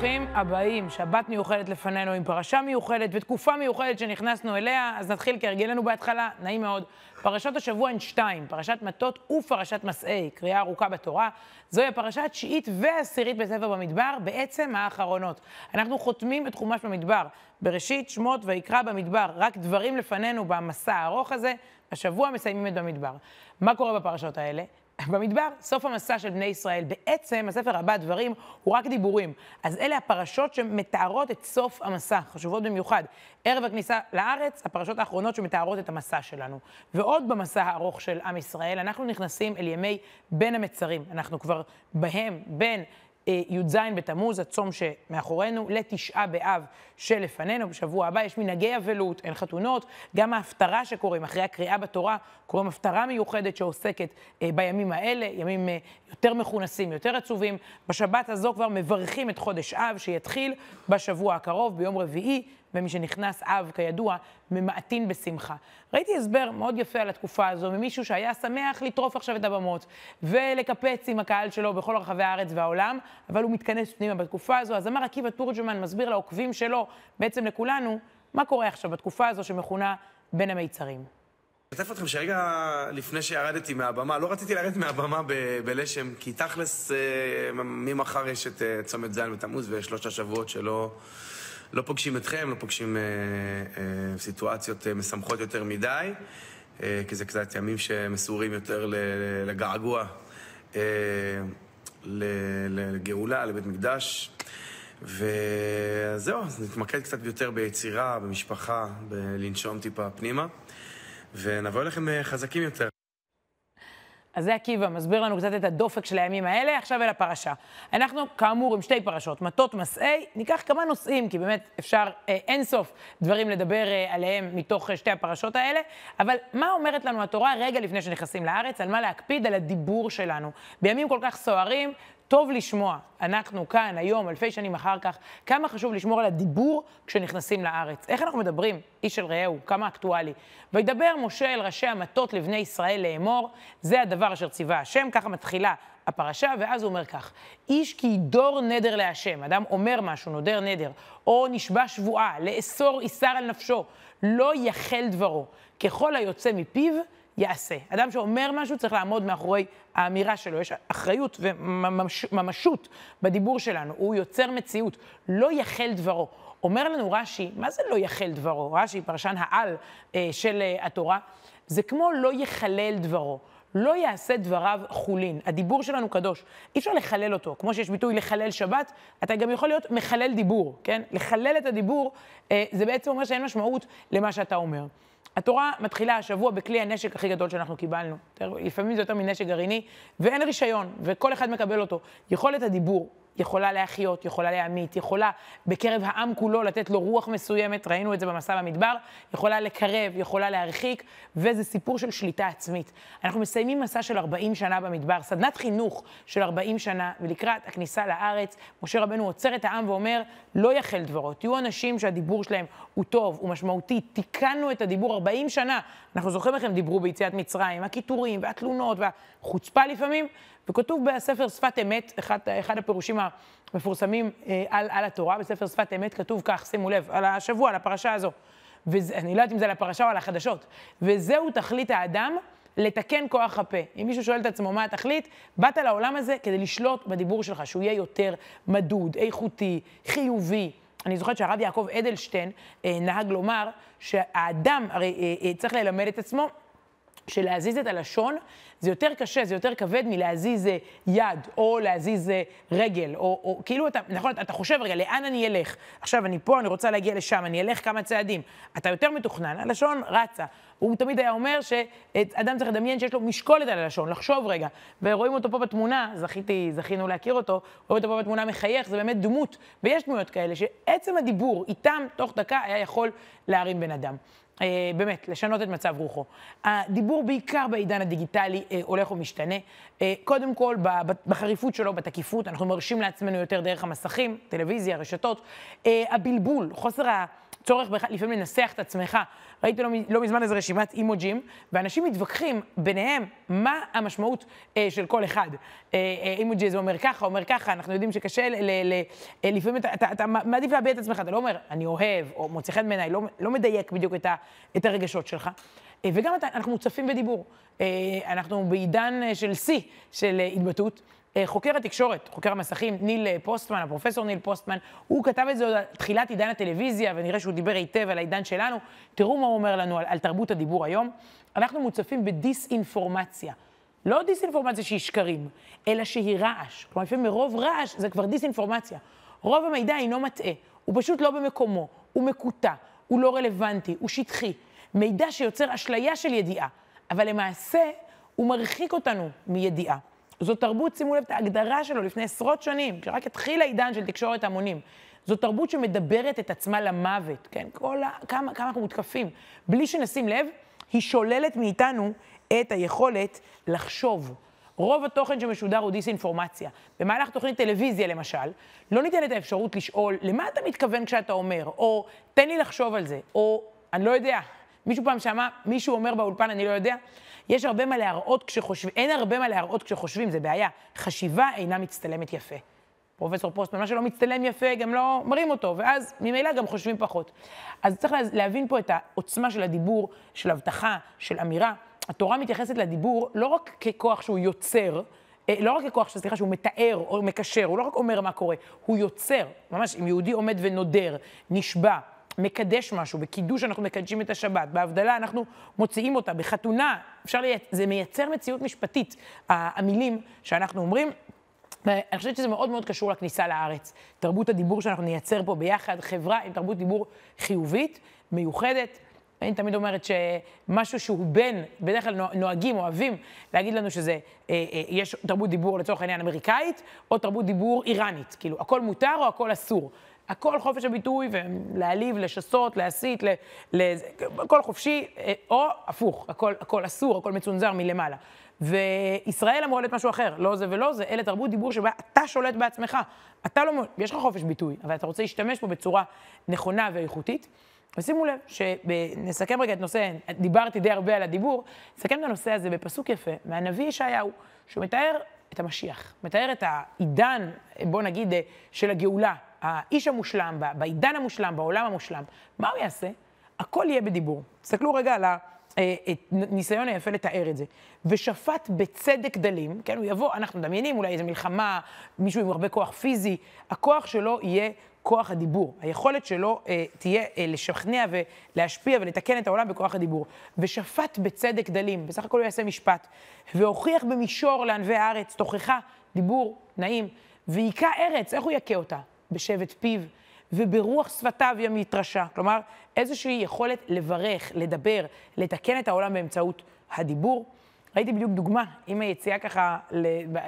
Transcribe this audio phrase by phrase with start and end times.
[0.00, 5.84] ברוכים הבאים, שבת מיוחדת לפנינו עם פרשה מיוחדת ותקופה מיוחדת שנכנסנו אליה, אז נתחיל כהרגלנו
[5.84, 6.84] בהתחלה, נעים מאוד.
[7.22, 11.28] פרשות השבוע הן שתיים, פרשת מטות ופרשת מסעי, קריאה ארוכה בתורה.
[11.70, 15.40] זוהי הפרשה התשיעית והעשירית בספר במדבר, בעצם האחרונות.
[15.74, 17.26] אנחנו חותמים את חומש במדבר,
[17.62, 21.52] בראשית, שמות ויקרא במדבר, רק דברים לפנינו במסע הארוך הזה,
[21.92, 23.12] השבוע מסיימים את במדבר.
[23.60, 24.62] מה קורה בפרשות האלה?
[25.08, 26.84] במדבר, סוף המסע של בני ישראל.
[26.84, 29.32] בעצם, הספר הבא, דברים, הוא רק דיבורים.
[29.62, 33.04] אז אלה הפרשות שמתארות את סוף המסע, חשובות במיוחד.
[33.44, 36.58] ערב הכניסה לארץ, הפרשות האחרונות שמתארות את המסע שלנו.
[36.94, 39.98] ועוד במסע הארוך של עם ישראל, אנחנו נכנסים אל ימי
[40.30, 41.04] בין המצרים.
[41.10, 41.62] אנחנו כבר
[41.94, 42.84] בהם, בין
[43.26, 46.64] י"ז בתמוז, הצום שמאחורינו, לתשעה באב
[46.96, 47.68] שלפנינו.
[47.68, 53.06] בשבוע הבא יש מנהגי אבלות, אין חתונות, גם ההפטרה שקוראים אחרי הקריאה בתורה, קוראים הפטרה
[53.06, 55.78] מיוחדת שעוסקת אה, בימים האלה, ימים אה,
[56.10, 57.56] יותר מכונסים, יותר עצובים.
[57.88, 60.54] בשבת הזו כבר מברכים את חודש אב, שיתחיל
[60.88, 62.42] בשבוע הקרוב, ביום רביעי.
[62.74, 64.16] ומי שנכנס אב, כידוע,
[64.50, 65.54] ממעטין בשמחה.
[65.94, 69.86] ראיתי הסבר מאוד יפה על התקופה הזו ממישהו שהיה שמח לטרוף עכשיו את הבמות
[70.22, 72.98] ולקפץ עם הקהל שלו בכל רחבי הארץ והעולם,
[73.30, 74.74] אבל הוא מתכנס פנימה בתקופה הזו.
[74.74, 76.86] אז אמר עקיבא תורג'מן, מסביר לעוקבים שלו,
[77.18, 77.98] בעצם לכולנו,
[78.34, 79.94] מה קורה עכשיו בתקופה הזו שמכונה
[80.32, 81.04] בין המיצרים.
[81.74, 85.20] אשתף אתכם שרגע לפני שירדתי מהבמה, לא רציתי לרדת מהבמה
[85.64, 86.96] בלשם, כי תכלס אה,
[87.52, 90.90] ממחר יש את אה, צומת ז' בתמוז ושלושת השבועות שלא...
[91.72, 96.12] לא פוגשים אתכם, לא פוגשים אה, אה, סיטואציות אה, משמחות יותר מדי,
[96.82, 98.92] אה, כי זה קצת ימים שמסורים יותר
[99.46, 100.06] לגעגוע,
[100.76, 100.80] אה,
[102.68, 104.30] לגאולה, לבית מקדש.
[105.02, 110.46] וזהו, אז נתמקד קצת יותר ביצירה, במשפחה, בלנשום טיפה פנימה,
[111.34, 112.88] ונבוא אליכם אה, חזקים יותר.
[114.34, 117.52] אז זה עקיבא, מסביר לנו קצת את הדופק של הימים האלה, עכשיו אל הפרשה.
[117.92, 122.92] אנחנו, כאמור, עם שתי פרשות, מטות מסעי, ניקח כמה נושאים, כי באמת אפשר אה, אינסוף
[123.22, 125.80] דברים לדבר אה, עליהם מתוך אה, שתי הפרשות האלה,
[126.20, 130.50] אבל מה אומרת לנו התורה רגע לפני שנכנסים לארץ, על מה להקפיד, על הדיבור שלנו.
[130.82, 131.92] בימים כל כך סוערים,
[132.30, 137.64] טוב לשמוע, אנחנו כאן, היום, אלפי שנים אחר כך, כמה חשוב לשמור על הדיבור כשנכנסים
[137.64, 138.06] לארץ.
[138.08, 140.32] איך אנחנו מדברים, איש אל רעהו, כמה אקטואלי.
[140.72, 145.74] וידבר משה אל ראשי המטות לבני ישראל לאמור, זה הדבר אשר ציווה השם, ככה מתחילה
[146.06, 147.32] הפרשה, ואז הוא אומר כך,
[147.68, 150.90] איש כי ידור נדר להשם, אדם אומר משהו, נודר נדר,
[151.26, 153.84] או נשבע שבועה, לאסור איסר על נפשו,
[154.22, 155.46] לא יחל דברו,
[155.80, 156.94] ככל היוצא מפיו,
[157.38, 157.76] יעשה.
[157.88, 159.64] אדם שאומר משהו צריך לעמוד מאחורי
[159.94, 160.60] האמירה שלו.
[160.60, 162.88] יש אחריות וממשות
[163.22, 163.94] בדיבור שלנו.
[163.96, 164.96] הוא יוצר מציאות.
[165.28, 166.28] לא יחל דברו.
[166.62, 168.72] אומר לנו רש"י, מה זה לא יחל דברו?
[168.72, 169.76] רש"י, פרשן העל
[170.14, 171.18] אה, של אה, התורה,
[171.66, 173.38] זה כמו לא יחלל דברו.
[173.74, 175.40] לא יעשה דבריו חולין.
[175.46, 177.56] הדיבור שלנו קדוש, אי אפשר לחלל אותו.
[177.58, 178.92] כמו שיש ביטוי לחלל שבת,
[179.24, 181.02] אתה גם יכול להיות מחלל דיבור, כן?
[181.12, 182.12] לחלל את הדיבור,
[182.52, 184.86] אה, זה בעצם אומר שאין משמעות למה שאתה אומר.
[185.36, 188.16] התורה מתחילה השבוע בכלי הנשק הכי גדול שאנחנו קיבלנו.
[188.40, 189.82] לפעמים זה יותר מנשק גרעיני,
[190.20, 192.00] ואין רישיון, וכל אחד מקבל אותו.
[192.30, 195.30] יכולת הדיבור, יכולה להחיות, יכולה להמית, יכולה
[195.66, 198.94] בקרב העם כולו לתת לו רוח מסוימת, ראינו את זה במסע במדבר,
[199.34, 201.04] יכולה לקרב, יכולה להרחיק,
[201.36, 202.92] וזה סיפור של שליטה עצמית.
[203.24, 208.56] אנחנו מסיימים מסע של 40 שנה במדבר, סדנת חינוך של 40 שנה, ולקראת הכניסה לארץ,
[208.82, 210.22] משה רבנו עוצר את העם ואומר,
[210.54, 215.48] לא יחל דברו, תהיו אנשים שהדיבור שלהם הוא טוב, הוא משמעותי, תיקנו את הדיבור 40
[215.48, 215.80] שנה.
[216.16, 220.28] אנחנו זוכרים איך הם דיברו ביציאת מצרים, הקיטורים והתלונות והחוצפה לפעמים,
[220.68, 223.16] וכתוב בספר שפת אמת, אחד, אחד הפירושים
[223.72, 227.74] המפורסמים אה, על, על התורה, בספר שפת אמת כתוב כך, שימו לב, על השבוע, על
[227.74, 228.30] הפרשה הזו.
[228.86, 230.66] ואני לא יודעת אם זה על הפרשה או על החדשות.
[231.02, 232.36] וזהו תכלית האדם,
[232.76, 233.76] לתקן כוח הפה.
[233.96, 237.82] אם מישהו שואל את עצמו מה התכלית, באת לעולם הזה כדי לשלוט בדיבור שלך, שהוא
[237.82, 238.34] יהיה יותר
[238.68, 240.70] מדוד, איכותי, חיובי.
[241.06, 242.50] אני זוכרת שהרב יעקב אדלשטיין
[242.84, 243.68] אה, נהג לומר
[243.98, 246.48] שהאדם הרי אה, אה, צריך ללמד את עצמו
[247.30, 248.36] שלהזיז את הלשון
[248.80, 252.42] זה יותר קשה, זה יותר כבד מלהזיז אה, יד, או להזיז אה,
[252.72, 255.76] רגל, או, או כאילו אתה, נכון, אתה חושב, רגע, לאן אני אלך?
[256.00, 258.42] עכשיו, אני פה, אני רוצה להגיע לשם, אני אלך כמה צעדים.
[258.78, 260.44] אתה יותר מתוכנן, הלשון רצה.
[260.78, 264.68] הוא תמיד היה אומר שאדם צריך לדמיין שיש לו משקולת על הלשון, לחשוב רגע.
[265.02, 269.20] ורואים אותו פה בתמונה, זכיתי, זכינו להכיר אותו, רואים אותו פה בתמונה מחייך, זה באמת
[269.20, 273.10] דמות, ויש דמויות כאלה, שעצם הדיבור איתם, תוך דקה, היה יכול
[273.48, 274.16] להרים בן אדם.
[274.60, 274.66] אה,
[274.96, 276.24] באמת, לשנות את מצב רוחו.
[276.64, 279.54] הדיבור בעיקר בעידן הדיגיטלי אה, הולך ומשתנה.
[280.02, 280.76] אה, קודם כל,
[281.26, 285.42] בחריפות שלו, בתקיפות, אנחנו מרשים לעצמנו יותר דרך המסכים, טלוויזיה, רשתות.
[285.86, 287.02] הבלבול, חוסר
[287.64, 289.18] צורך בכלל לפעמים לנסח את עצמך.
[289.64, 291.40] ראיתי לא, לא מזמן איזו רשימת אימוג'ים,
[291.72, 294.44] ואנשים מתווכחים ביניהם מה המשמעות
[294.76, 295.48] אה, של כל אחד.
[295.94, 298.92] אה, אה, אימוג'י זה אומר ככה, אומר ככה, אנחנו יודעים שקשה, ל, ל, ל,
[299.44, 302.48] אה, לפעמים אתה, אתה, אתה מעדיף להביע את עצמך, אתה לא אומר, אני אוהב, או
[302.48, 304.34] מוצא חן בעיניי, לא, לא מדייק בדיוק את, ה,
[304.76, 305.50] את הרגשות שלך.
[306.04, 307.44] אה, וגם אתה, אנחנו מוצפים בדיבור.
[307.80, 307.86] אה,
[308.26, 309.80] אנחנו בעידן אה, של שיא
[310.12, 311.02] של התבטאות.
[311.44, 314.76] חוקר התקשורת, חוקר המסכים, ניל פוסטמן, הפרופסור ניל פוסטמן,
[315.08, 318.44] הוא כתב את זה עוד על תחילת עידן הטלוויזיה, ונראה שהוא דיבר היטב על העידן
[318.44, 318.76] שלנו.
[319.14, 321.10] תראו מה הוא אומר לנו על, על תרבות הדיבור היום.
[321.56, 323.54] אנחנו מוצפים בדיסאינפורמציה.
[324.06, 325.48] לא דיסאינפורמציה שהיא שקרים,
[325.88, 326.84] אלא שהיא רעש.
[326.84, 328.98] כלומר, לפעמים מרוב רעש זה כבר דיסאינפורמציה.
[329.42, 330.52] רוב המידע אינו מטעה,
[330.84, 332.72] הוא פשוט לא במקומו, הוא מקוטע,
[333.08, 334.52] הוא לא רלוונטי, הוא שטחי.
[334.94, 336.68] מידע שיוצר אשליה של ידיעה,
[337.10, 337.90] אבל למעשה
[338.36, 339.98] הוא מרחיק אותנו מידיעה.
[340.40, 344.44] זו תרבות, שימו לב את ההגדרה שלו לפני עשרות שנים, כשרק התחיל העידן של תקשורת
[344.44, 344.80] המונים.
[345.26, 347.68] זו תרבות שמדברת את עצמה למוות, כן?
[347.72, 348.10] כל ה...
[348.28, 349.30] כמה, כמה אנחנו מותקפים.
[349.68, 350.46] בלי שנשים לב,
[350.92, 352.12] היא שוללת מאיתנו
[352.60, 354.34] את היכולת לחשוב.
[354.76, 356.70] רוב התוכן שמשודר הוא דיסאינפורמציה.
[357.00, 358.38] במהלך תוכנית טלוויזיה, למשל,
[358.90, 361.64] לא ניתנת האפשרות לשאול, למה אתה מתכוון כשאתה אומר?
[361.66, 364.40] או, תן לי לחשוב על זה, או, אני לא יודע,
[364.86, 366.96] מישהו פעם שמע, מישהו אומר באולפן, אני לא יודע,
[367.50, 370.68] יש הרבה מה להראות כשחושבים, אין הרבה מה להראות כשחושבים, זה בעיה.
[370.96, 372.54] חשיבה אינה מצטלמת יפה.
[373.16, 377.30] פרופסור פוסטמן, מה שלא מצטלם יפה, גם לא מרים אותו, ואז ממילא גם חושבים פחות.
[377.82, 381.72] אז צריך להבין פה את העוצמה של הדיבור, של הבטחה, של אמירה.
[382.08, 385.02] התורה מתייחסת לדיבור לא רק ככוח שהוא יוצר,
[385.48, 388.56] אה, לא רק ככוח, סליחה, שהוא מתאר או מקשר, הוא לא רק אומר מה קורה,
[388.86, 389.46] הוא יוצר.
[389.70, 391.16] ממש, אם יהודי עומד ונודר,
[391.50, 391.98] נשבע,
[392.38, 395.44] מקדש משהו, בקידוש אנחנו מקדשים את השבת, בהבדלה אנחנו
[395.78, 397.58] מוציאים אותה, בחתונה, אפשר, לי...
[397.70, 399.16] זה מייצר מציאות משפטית,
[399.48, 401.10] המילים שאנחנו אומרים.
[401.84, 403.92] ואני חושבת שזה מאוד מאוד קשור לכניסה לארץ.
[404.20, 407.06] תרבות הדיבור שאנחנו נייצר פה ביחד, חברה עם תרבות דיבור
[407.38, 408.00] חיובית,
[408.32, 408.98] מיוחדת.
[409.42, 413.16] אני תמיד אומרת שמשהו שהוא בין, בדרך כלל נוהגים, אוהבים
[413.54, 414.18] להגיד לנו שזה,
[414.50, 418.36] אה, אה, יש תרבות דיבור לצורך העניין אמריקאית, או תרבות דיבור איראנית.
[418.40, 419.90] כאילו, הכל מותר או הכל אסור.
[420.30, 423.22] הכל חופש הביטוי, ולהעליב, לשסות, להסית,
[424.38, 428.16] הכל חופשי, אה, או הפוך, הכל, הכל אסור, הכל מצונזר מלמעלה.
[428.60, 432.54] וישראל אמורה להיות משהו אחר, לא זה ולא זה, אלה תרבות דיבור שבה אתה שולט
[432.54, 432.98] בעצמך.
[433.46, 436.02] אתה לא, יש לך חופש ביטוי, אבל אתה רוצה להשתמש בו בצורה
[436.48, 437.48] נכונה ואיכותית.
[437.98, 441.64] ושימו לב, שנסכם רגע את נושא, דיברתי די הרבה על הדיבור,
[441.98, 444.30] נסכם את הנושא הזה בפסוק יפה מהנביא ישעיהו,
[444.66, 445.16] שהוא מתאר
[445.52, 447.50] את המשיח, מתאר את העידן,
[447.84, 448.28] בוא נגיד,
[448.72, 452.22] של הגאולה, האיש המושלם, בעידן המושלם, בעולם המושלם,
[452.58, 453.10] מה הוא יעשה?
[453.58, 454.42] הכל יהיה בדיבור.
[454.62, 455.24] תסתכלו רגע על
[456.32, 457.64] הניסיון אה, היפה לתאר את זה.
[458.04, 461.80] ושפט בצדק דלים, כן, הוא יבוא, אנחנו מדמיינים אולי איזו מלחמה,
[462.18, 463.36] מישהו עם הרבה כוח פיזי,
[463.70, 464.70] הכוח שלו יהיה
[465.02, 465.76] כוח הדיבור.
[465.80, 468.04] היכולת שלו אה, תהיה אה, לשכנע
[468.56, 470.26] ולהשפיע ולתקן את העולם בכוח הדיבור.
[470.58, 473.06] ושפט בצדק דלים, בסך הכל הוא יעשה משפט.
[473.54, 475.78] והוכיח במישור לענבי הארץ, תוכחה
[476.14, 477.08] דיבור נעים,
[477.48, 478.98] והיכה ארץ, איך הוא יכה אותה?
[479.32, 480.00] בשבט פיו,
[480.52, 482.24] וברוח שפתיו ימית רשע.
[482.34, 482.58] כלומר,
[482.96, 485.06] איזושהי יכולת לברך, לדבר,
[485.36, 486.62] לתקן את העולם באמצעות
[486.92, 487.44] הדיבור.
[487.96, 489.78] ראיתי בדיוק דוגמה עם היציאה ככה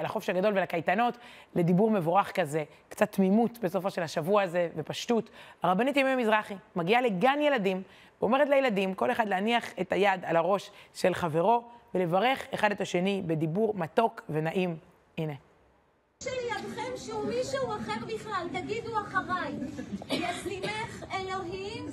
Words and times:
לחופש 0.03 0.29
הגדול 0.29 0.53
ולקייטנות, 0.57 1.17
לדיבור 1.55 1.91
מבורך 1.91 2.31
כזה, 2.31 2.63
קצת 2.89 3.11
תמימות 3.11 3.59
בסופו 3.59 3.91
של 3.91 4.03
השבוע 4.03 4.41
הזה 4.41 4.69
ופשטות. 4.75 5.29
הרבנית 5.63 5.97
ימי 5.97 6.15
מזרחי 6.15 6.55
מגיעה 6.75 7.01
לגן 7.01 7.39
ילדים 7.41 7.81
ואומרת 8.21 8.49
לילדים, 8.49 8.93
כל 8.93 9.11
אחד 9.11 9.27
להניח 9.27 9.73
את 9.81 9.91
היד 9.91 10.25
על 10.25 10.35
הראש 10.35 10.71
של 10.93 11.13
חברו 11.13 11.63
ולברך 11.95 12.47
אחד 12.53 12.71
את 12.71 12.81
השני 12.81 13.21
בדיבור 13.25 13.73
מתוק 13.77 14.21
ונעים. 14.29 14.77
הנה. 15.17 15.33
שלידכם 16.23 16.91
שהוא 16.97 17.25
מישהו 17.25 17.67
אחר 17.67 18.05
בכלל, 18.15 18.47
תגידו 18.53 18.91
אחריי. 18.99 19.53
ישימך 20.11 21.03
אלוהים, 21.13 21.85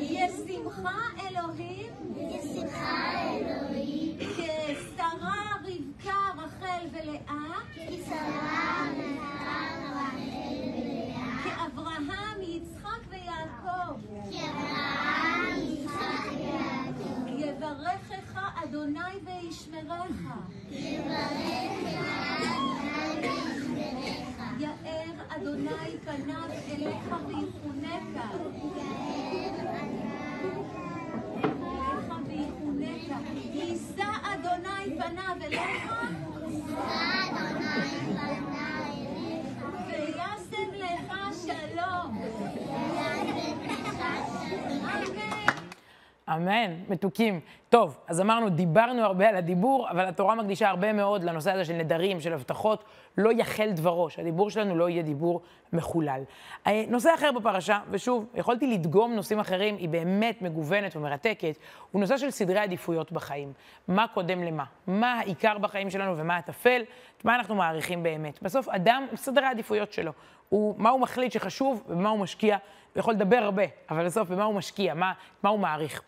ישמחה 0.00 0.98
אלוהים, 1.28 1.92
ישמחה 2.16 3.22
אלוהים, 3.22 4.18
כשרה 4.18 5.34
רבקה 5.54 6.18
רחל 6.36 6.86
ולאה, 6.92 7.58
כשרה 7.74 8.86
רבקה 8.90 9.68
רחל 9.82 10.58
ולאה, 10.74 11.42
כאברהם 11.44 12.40
יצחק 12.42 13.00
ויעקב, 13.08 14.00
כאברהם 14.30 15.60
יצחק 15.62 16.32
ויעקב, 16.32 17.28
יברכך 17.28 18.40
אדוני 18.64 19.00
וישמרך, 19.24 20.20
יברכך 20.70 21.67
אדוני 26.18 26.24
פניו 26.24 26.50
אליך 26.72 27.14
ויחונך. 27.26 28.16
אליך 31.44 32.12
ויחונך. 32.26 33.12
יישא 33.54 34.10
אדוני 34.22 34.98
פניו 34.98 35.36
אליך. 35.42 35.92
וישם 39.88 40.70
לך 40.74 41.12
שלום. 41.46 42.18
אמן, 46.38 46.74
מתוקים. 46.88 47.40
טוב, 47.68 47.98
אז 48.06 48.20
אמרנו, 48.20 48.48
דיברנו 48.48 49.02
הרבה 49.02 49.28
על 49.28 49.36
הדיבור, 49.36 49.90
אבל 49.90 50.06
התורה 50.06 50.34
מקדישה 50.34 50.68
הרבה 50.68 50.92
מאוד 50.92 51.24
לנושא 51.24 51.52
הזה 51.52 51.64
של 51.64 51.72
נדרים, 51.72 52.20
של 52.20 52.32
הבטחות. 52.32 52.84
לא 53.18 53.32
יחל 53.32 53.70
דברו, 53.70 54.10
שהדיבור 54.10 54.50
שלנו 54.50 54.76
לא 54.76 54.88
יהיה 54.88 55.02
דיבור 55.02 55.40
מחולל. 55.72 56.22
אה, 56.66 56.84
נושא 56.88 57.10
אחר 57.14 57.32
בפרשה, 57.32 57.78
ושוב, 57.90 58.26
יכולתי 58.34 58.66
לדגום 58.66 59.12
נושאים 59.14 59.40
אחרים, 59.40 59.76
היא 59.76 59.88
באמת 59.88 60.42
מגוונת 60.42 60.96
ומרתקת, 60.96 61.58
הוא 61.90 62.00
נושא 62.00 62.16
של 62.16 62.30
סדרי 62.30 62.58
עדיפויות 62.58 63.12
בחיים. 63.12 63.52
מה 63.88 64.06
קודם 64.08 64.42
למה? 64.42 64.64
מה 64.86 65.12
העיקר 65.12 65.58
בחיים 65.58 65.90
שלנו 65.90 66.18
ומה 66.18 66.36
הטפל? 66.36 66.82
מה 67.24 67.34
אנחנו 67.34 67.54
מעריכים 67.54 68.02
באמת? 68.02 68.42
בסוף, 68.42 68.68
אדם, 68.68 69.06
סדרי 69.14 69.44
העדיפויות 69.44 69.92
שלו. 69.92 70.12
הוא, 70.48 70.74
מה 70.78 70.90
הוא 70.90 71.00
מחליט 71.00 71.32
שחשוב 71.32 71.84
ומה 71.88 72.08
הוא 72.08 72.18
משקיע. 72.18 72.56
הוא 72.92 73.00
יכול 73.00 73.14
לדבר 73.14 73.36
הרבה, 73.36 73.62
אבל 73.90 74.06
בסוף, 74.06 74.28
במה 74.28 74.44
הוא 74.44 74.54
משקיע, 74.54 74.94
מה, 74.94 75.12
מה 75.42 75.50
הוא 75.50 75.58
מעריך. 75.58 76.02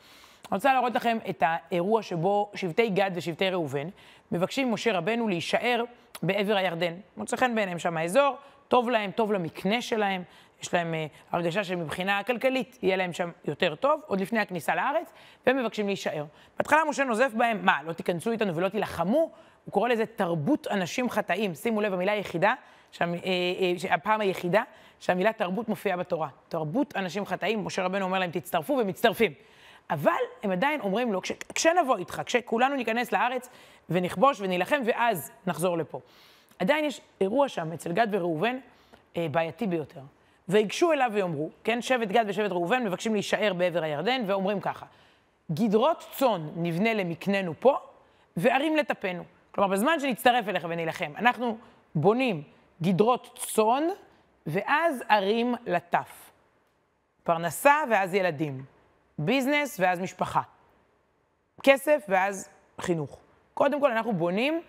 אני 0.51 0.57
רוצה 0.57 0.73
להראות 0.73 0.95
לכם 0.95 1.19
את 1.31 1.43
האירוע 1.47 2.03
שבו 2.03 2.51
שבטי 2.55 2.89
גד 2.89 3.11
ושבטי 3.15 3.51
ראובן 3.51 3.89
מבקשים 4.33 4.71
ממשה 4.71 4.93
רבנו 4.99 5.29
להישאר 5.29 5.85
בעבר 6.23 6.57
הירדן. 6.57 6.95
מוצא 7.17 7.37
חן 7.37 7.55
בעיניהם 7.55 7.79
שם 7.79 7.97
האזור, 7.97 8.37
טוב 8.69 8.91
להם, 8.91 9.11
טוב 9.11 9.33
למקנה 9.33 9.83
שלהם, 9.83 10.23
יש 10.63 10.75
להם 10.75 10.95
uh, 10.95 11.35
הרגשה 11.37 11.65
שמבחינה 11.65 12.23
כלכלית 12.23 12.79
יהיה 12.83 12.97
להם 12.97 13.13
שם 13.13 13.31
יותר 13.45 13.75
טוב, 13.75 14.01
עוד 14.07 14.21
לפני 14.21 14.41
הכניסה 14.41 14.75
לארץ, 14.75 15.13
והם 15.47 15.59
מבקשים 15.59 15.87
להישאר. 15.87 16.25
בהתחלה 16.59 16.81
משה 16.89 17.05
נוזף 17.05 17.31
בהם, 17.35 17.65
מה, 17.65 17.83
לא 17.83 17.93
תיכנסו 17.93 18.31
איתנו 18.31 18.57
ולא 18.57 18.69
תילחמו? 18.69 19.31
הוא 19.71 19.73
קורא 19.73 19.89
לזה 19.89 20.07
תרבות 20.07 20.67
אנשים 20.67 21.11
חטאים. 21.11 21.55
שימו 21.55 21.81
לב, 21.81 21.93
המילה 21.93 22.13
היחידה, 22.13 22.55
שם, 22.93 23.15
אה, 23.15 23.19
אה, 23.89 23.95
הפעם 23.95 24.21
היחידה, 24.21 24.63
שהמילה 25.01 25.33
תרבות 25.33 25.69
מופיעה 25.69 25.97
בתורה. 25.97 26.29
תרבות 26.49 26.97
אנשים 26.97 27.27
חטאים, 27.27 27.65
משה 27.65 27.83
רבנו 27.83 28.05
אומר 28.05 28.19
להם, 28.19 28.31
תצטרפו, 28.31 28.73
ומצטרפים. 28.73 29.33
אבל 29.91 30.13
הם 30.43 30.51
עדיין 30.51 30.81
אומרים 30.81 31.13
לו, 31.13 31.23
כש, 31.23 31.33
כשנבוא 31.55 31.99
איתך, 31.99 32.23
כשכולנו 32.27 32.77
ניכנס 32.77 33.13
לארץ 33.13 33.49
ונכבוש 33.89 34.41
ונילחם, 34.41 34.81
ואז 34.87 35.31
נחזור 35.47 35.79
לפה. 35.79 36.01
עדיין 36.59 36.85
יש 36.85 37.01
אירוע 37.21 37.49
שם 37.49 37.73
אצל 37.73 37.93
גד 37.93 38.07
וראובן 38.11 38.57
אה, 39.17 39.27
בעייתי 39.31 39.67
ביותר. 39.67 40.03
ויגשו 40.49 40.93
אליו 40.93 41.11
ויאמרו, 41.15 41.51
כן, 41.65 41.83
שבט 41.83 42.09
גד 42.09 42.25
ושבט 42.29 42.51
ראובן 42.51 42.85
מבקשים 42.85 43.13
להישאר 43.13 43.53
בעבר 43.53 43.83
הירדן, 43.83 44.23
ואומרים 44.27 44.61
ככה, 44.61 44.87
גדרות 45.53 46.05
צאן 46.17 46.49
נבנה 46.57 46.95
למקננו 46.95 47.55
פה, 47.61 47.79
וערים 48.37 48.77
לטפנו. 48.77 49.25
כלומר, 49.55 49.73
בזמן 49.73 50.01
שנצטרף 50.01 50.49
אליך 50.49 50.67
ונילחם, 50.71 51.13
אנחנו 51.17 51.59
בונים 51.95 52.43
גדרות 52.83 53.39
צאן, 53.39 53.85
ואז 54.47 55.03
ערים 55.09 55.55
לטף. 55.67 56.31
פרנסה 57.23 57.75
ואז 57.91 58.15
ילדים. 58.15 58.65
ביזנס 59.19 59.81
ואז 59.81 60.01
משפחה. 60.01 60.41
כסף 61.63 62.05
ואז 62.09 62.49
חינוך. 62.81 63.19
קודם 63.55 63.81
כל, 63.81 63.91
אנחנו 63.91 64.13
בונים 64.13 64.63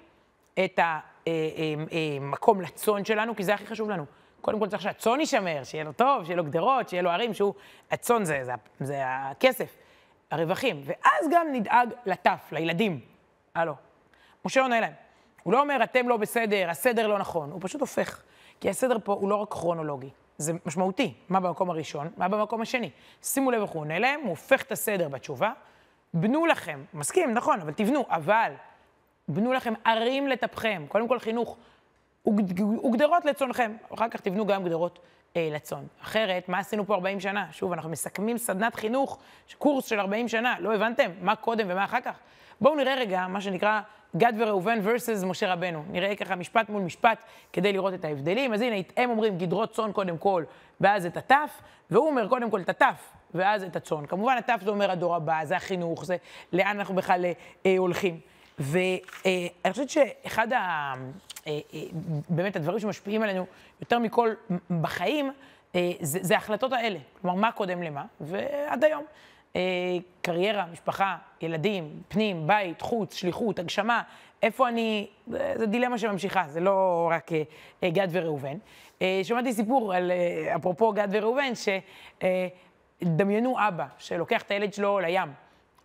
את 0.53 0.79
המקום 0.79 2.57
אה, 2.59 2.63
אה, 2.63 2.67
אה, 2.67 2.73
לצאן 2.73 3.05
שלנו, 3.05 3.35
כי 3.35 3.43
זה 3.43 3.53
הכי 3.53 3.65
חשוב 3.65 3.89
לנו. 3.89 4.05
קודם 4.41 4.59
כל 4.59 4.67
צריך 4.67 4.81
שהצאן 4.81 5.19
יישמר, 5.19 5.63
שיהיה 5.63 5.83
לו 5.83 5.93
טוב, 5.93 6.23
שיהיה 6.23 6.38
לו 6.38 6.43
גדרות, 6.43 6.89
שיהיה 6.89 7.03
לו 7.03 7.09
ערים, 7.09 7.33
שהוא... 7.33 7.53
הצאן 7.91 8.23
זה, 8.23 8.39
זה, 8.43 8.53
זה 8.79 9.01
הכסף, 9.05 9.77
הרווחים. 10.31 10.81
ואז 10.85 11.27
גם 11.31 11.47
נדאג 11.51 11.89
לטף, 12.05 12.50
לילדים. 12.51 13.00
הלו. 13.55 13.73
משה 14.45 14.62
עונה 14.62 14.79
להם. 14.79 14.93
הוא 15.43 15.53
לא 15.53 15.62
אומר, 15.62 15.83
אתם 15.83 16.10
לא 16.10 16.17
בסדר, 16.17 16.69
הסדר 16.69 17.07
לא 17.07 17.17
נכון, 17.17 17.51
הוא 17.51 17.60
פשוט 17.63 17.81
הופך. 17.81 18.21
כי 18.60 18.69
הסדר 18.69 18.98
פה 19.03 19.13
הוא 19.13 19.29
לא 19.29 19.36
רק 19.36 19.51
כרונולוגי. 19.51 20.10
זה 20.38 20.53
משמעותי, 20.65 21.13
מה 21.29 21.39
במקום 21.39 21.69
הראשון, 21.69 22.10
מה 22.17 22.27
במקום 22.27 22.62
השני. 22.62 22.89
שימו 23.24 23.51
לב 23.51 23.62
איך 23.62 23.71
הוא 23.71 23.81
עונה 23.81 24.00
להם, 24.00 24.19
הוא 24.21 24.29
הופך 24.29 24.62
את 24.62 24.71
הסדר 24.71 25.10
בתשובה. 25.10 25.51
בנו 26.13 26.45
לכם, 26.45 26.83
מסכים, 26.93 27.33
נכון, 27.33 27.62
אבל 27.62 27.71
תבנו, 27.71 28.05
אבל 28.10 28.53
בנו 29.27 29.53
לכם 29.53 29.74
ערים 29.86 30.27
לטפכם, 30.27 30.86
קודם 30.88 31.07
כל 31.07 31.19
חינוך, 31.19 31.57
וגדרות 32.27 33.25
לצונכם, 33.25 33.75
אחר 33.93 34.10
כך 34.10 34.21
תבנו 34.21 34.45
גם 34.45 34.63
גדרות 34.63 35.00
אה, 35.36 35.50
לצון. 35.51 35.88
אחרת, 36.01 36.50
מה 36.50 36.60
עשינו 36.60 36.86
פה 36.86 36.93
40 36.93 37.19
שנה? 37.19 37.48
שוב, 37.51 37.74
אנחנו 37.74 37.89
מסכמים 37.89 38.38
סדנת 38.38 38.75
חינוך, 38.75 39.19
קורס 39.57 39.86
של 39.86 40.00
40 40.00 40.27
שנה, 40.27 40.55
לא 40.60 40.75
הבנתם? 40.75 41.12
מה 41.21 41.36
קודם 41.36 41.65
ומה 41.69 41.83
אחר 41.86 42.01
כך? 42.01 42.19
בואו 42.62 42.75
נראה 42.75 42.95
רגע 42.95 43.27
מה 43.27 43.41
שנקרא 43.41 43.81
גד 44.15 44.33
וראובן 44.37 44.79
versus 44.79 45.25
משה 45.25 45.53
רבנו. 45.53 45.83
נראה 45.89 46.15
ככה 46.15 46.35
משפט 46.35 46.69
מול 46.69 46.81
משפט 46.81 47.23
כדי 47.53 47.73
לראות 47.73 47.93
את 47.93 48.05
ההבדלים. 48.05 48.53
אז 48.53 48.61
הנה, 48.61 48.75
הם 48.97 49.09
אומרים 49.09 49.37
גדרות 49.37 49.71
צאן 49.71 49.91
קודם 49.91 50.17
כל, 50.17 50.43
ואז 50.81 51.05
את 51.05 51.17
הטף, 51.17 51.61
והוא 51.91 52.07
אומר 52.07 52.27
קודם 52.27 52.51
כל 52.51 52.61
את 52.61 52.69
הטף, 52.69 53.09
ואז 53.33 53.63
את 53.63 53.75
הצאן. 53.75 54.05
כמובן, 54.05 54.35
הטף 54.37 54.59
זה 54.63 54.69
אומר 54.69 54.91
הדור 54.91 55.15
הבא, 55.15 55.45
זה 55.45 55.55
החינוך, 55.55 56.05
זה 56.05 56.17
לאן 56.53 56.79
אנחנו 56.79 56.95
בכלל 56.95 57.25
אה, 57.65 57.75
הולכים. 57.77 58.19
ואני 58.59 59.49
אה, 59.65 59.71
חושבת 59.71 59.89
שאחד 59.89 60.53
ה... 60.53 60.93
אה, 61.47 61.59
אה, 61.73 61.79
באמת 62.29 62.55
הדברים 62.55 62.79
שמשפיעים 62.79 63.21
עלינו 63.23 63.45
יותר 63.81 63.99
מכל 63.99 64.29
בחיים, 64.81 65.31
אה, 65.75 65.91
זה, 66.01 66.19
זה 66.21 66.33
ההחלטות 66.33 66.73
האלה. 66.73 66.99
כלומר, 67.21 67.39
מה 67.39 67.51
קודם 67.51 67.83
למה, 67.83 68.05
ועד 68.21 68.83
היום. 68.83 69.03
אה, 69.55 69.62
קריירה, 70.22 70.65
משפחה, 70.72 71.17
ילדים, 71.41 72.01
פנים, 72.08 72.48
בית, 72.48 72.81
חוץ, 72.81 73.13
שליחות, 73.15 73.60
הגשמה, 73.60 74.01
איפה 74.43 74.70
אני, 74.70 75.08
זו 75.55 75.65
דילמה 75.65 75.98
שממשיכה, 75.98 76.43
זה 76.48 76.60
לא 76.60 77.10
רק 77.12 77.31
אה, 77.31 77.43
אה, 77.84 77.89
גד 77.89 78.08
וראובן. 78.12 78.58
שמעתי 79.24 79.53
סיפור 79.53 79.93
על, 79.93 80.12
אפרופו 80.55 80.93
גד 80.93 81.08
וראובן, 81.12 81.51
שדמיינו 83.01 83.55
אבא 83.67 83.86
שלוקח 83.98 84.41
את 84.41 84.51
הילד 84.51 84.74
שלו 84.74 85.00
לים, 85.00 85.29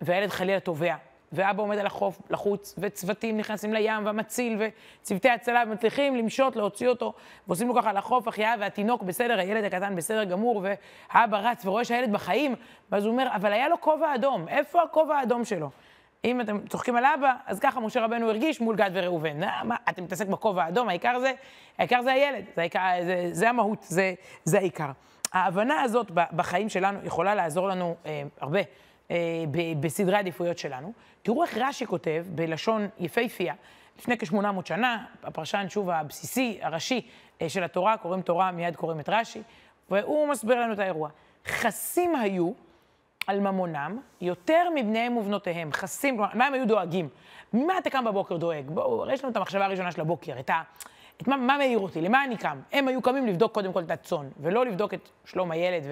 והילד 0.01 0.31
חלילה 0.31 0.61
טובע, 0.61 0.97
ואבא 1.37 1.63
עומד 1.63 1.79
על 1.79 1.87
החוף 1.87 2.23
לחוץ, 2.31 2.75
וצוותים 2.79 3.37
נכנסים 3.37 3.75
לים, 3.75 4.07
והמציל, 4.07 4.59
וצוותי 4.59 5.31
הצלה, 5.31 5.63
ומצליחים 5.67 6.17
למשות, 6.17 6.57
להוציא 6.57 6.89
אותו, 6.89 7.13
ועושים 7.47 7.69
לו 7.69 7.75
ככה 7.75 7.93
לחוף 7.93 8.29
החייאה, 8.29 8.55
והתינוק 8.61 9.03
בסדר, 9.03 9.39
הילד 9.39 9.65
הקטן 9.65 9.97
בסדר 9.97 10.25
גמור, 10.25 10.63
והאבא 10.63 11.39
רץ 11.39 11.67
ורואה 11.67 11.85
שהילד 11.85 12.13
בחיים, 12.13 12.55
ואז 12.93 13.05
הוא 13.05 13.13
אומר, 13.13 13.29
אבל 13.35 13.53
היה 13.53 13.69
לו 13.69 13.81
כובע 13.81 14.15
אדום, 14.15 14.49
איפה 14.49 14.83
הכובע 14.83 15.17
האדום 15.17 15.45
שלו? 15.45 15.71
אם 16.25 16.41
אתם 16.41 16.67
צוחקים 16.69 16.97
על 16.97 17.05
אבא, 17.05 17.35
אז 17.47 17.61
ככה 17.61 17.81
משה 17.81 18.05
רבנו 18.05 18.29
הרגיש 18.29 18.61
מול 18.61 18.77
גד 18.77 18.91
וראובן. 18.93 19.41
מה, 19.65 19.77
אתה 19.89 20.03
מתעסק 20.03 20.27
בכובע 20.27 20.65
האדום, 20.65 20.89
העיקר 20.89 21.21
זה, 21.21 21.33
העיקר 21.79 22.03
זה 22.03 22.13
הילד, 22.13 22.45
זה, 22.55 22.61
העיקר, 22.61 22.81
זה, 23.05 23.29
זה 23.33 23.49
המהות, 23.49 23.83
זה, 23.83 24.15
זה 24.45 24.59
העיקר. 24.59 24.91
ההבנה 25.33 25.83
הזאת 25.83 26.11
בחיים 26.11 26.69
שלנו 26.69 26.99
יכולה 27.05 27.35
לעזור 27.35 27.69
לנו 27.69 27.97
אה, 28.07 28.23
הרבה. 28.41 28.61
אה, 29.11 29.17
בסדרי 29.81 30.17
העדיפויות 30.17 30.59
שלנו. 30.59 30.93
תראו 31.23 31.43
איך 31.43 31.59
רש"י 31.61 31.87
כותב, 31.87 32.25
בלשון 32.29 32.89
יפהפייה, 32.99 33.55
לפני 33.99 34.19
כ-800 34.19 34.37
שנה, 34.65 35.05
הפרשן, 35.23 35.67
שוב, 35.69 35.91
הבסיסי, 35.91 36.59
הראשי 36.63 37.07
אה, 37.43 37.49
של 37.49 37.65
התורה, 37.65 37.97
קוראים 37.97 38.23
תורה, 38.23 38.51
מיד 38.53 38.77
קוראים 38.77 39.01
את 39.01 39.09
רש"י, 39.09 39.43
והוא 39.91 40.29
מסביר 40.29 40.61
לנו 40.61 40.73
את 40.73 40.79
האירוע. 40.79 41.09
חסים 41.47 42.17
היו 42.17 42.53
על 43.27 43.41
ממונם 43.41 43.99
יותר 44.21 44.69
מבניהם 44.75 45.17
ובנותיהם. 45.17 45.73
חסים, 45.73 46.17
כלומר, 46.17 46.31
מה 46.35 46.47
הם 46.47 46.55
היו 46.55 46.67
דואגים? 46.67 47.09
ממה 47.53 47.79
אתה 47.79 47.91
קם 47.91 48.05
בבוקר 48.05 48.37
דואג? 48.37 48.65
בואו, 48.67 49.11
יש 49.11 49.25
לנו 49.25 49.33
את 49.33 49.37
המחשבה 49.37 49.65
הראשונה 49.65 49.93
של 49.93 50.01
הבוקר, 50.01 50.39
את 50.41 50.51
ה... 50.51 50.63
את 51.17 51.29
מה, 51.29 51.37
מה 51.37 51.57
מעיר 51.59 51.79
אותי? 51.79 52.01
למה 52.01 52.25
אני 52.25 52.37
קם? 52.37 52.61
הם 52.73 52.89
היו 52.89 53.03
קמים 53.03 53.27
לבדוק 53.27 53.53
קודם 53.53 53.73
כל 53.73 53.83
את 53.83 53.91
הצאן, 53.91 54.29
ולא 54.41 54.67
לבדוק 54.67 54.95
את 54.95 55.09
שלום 55.25 55.51
הילד 55.51 55.83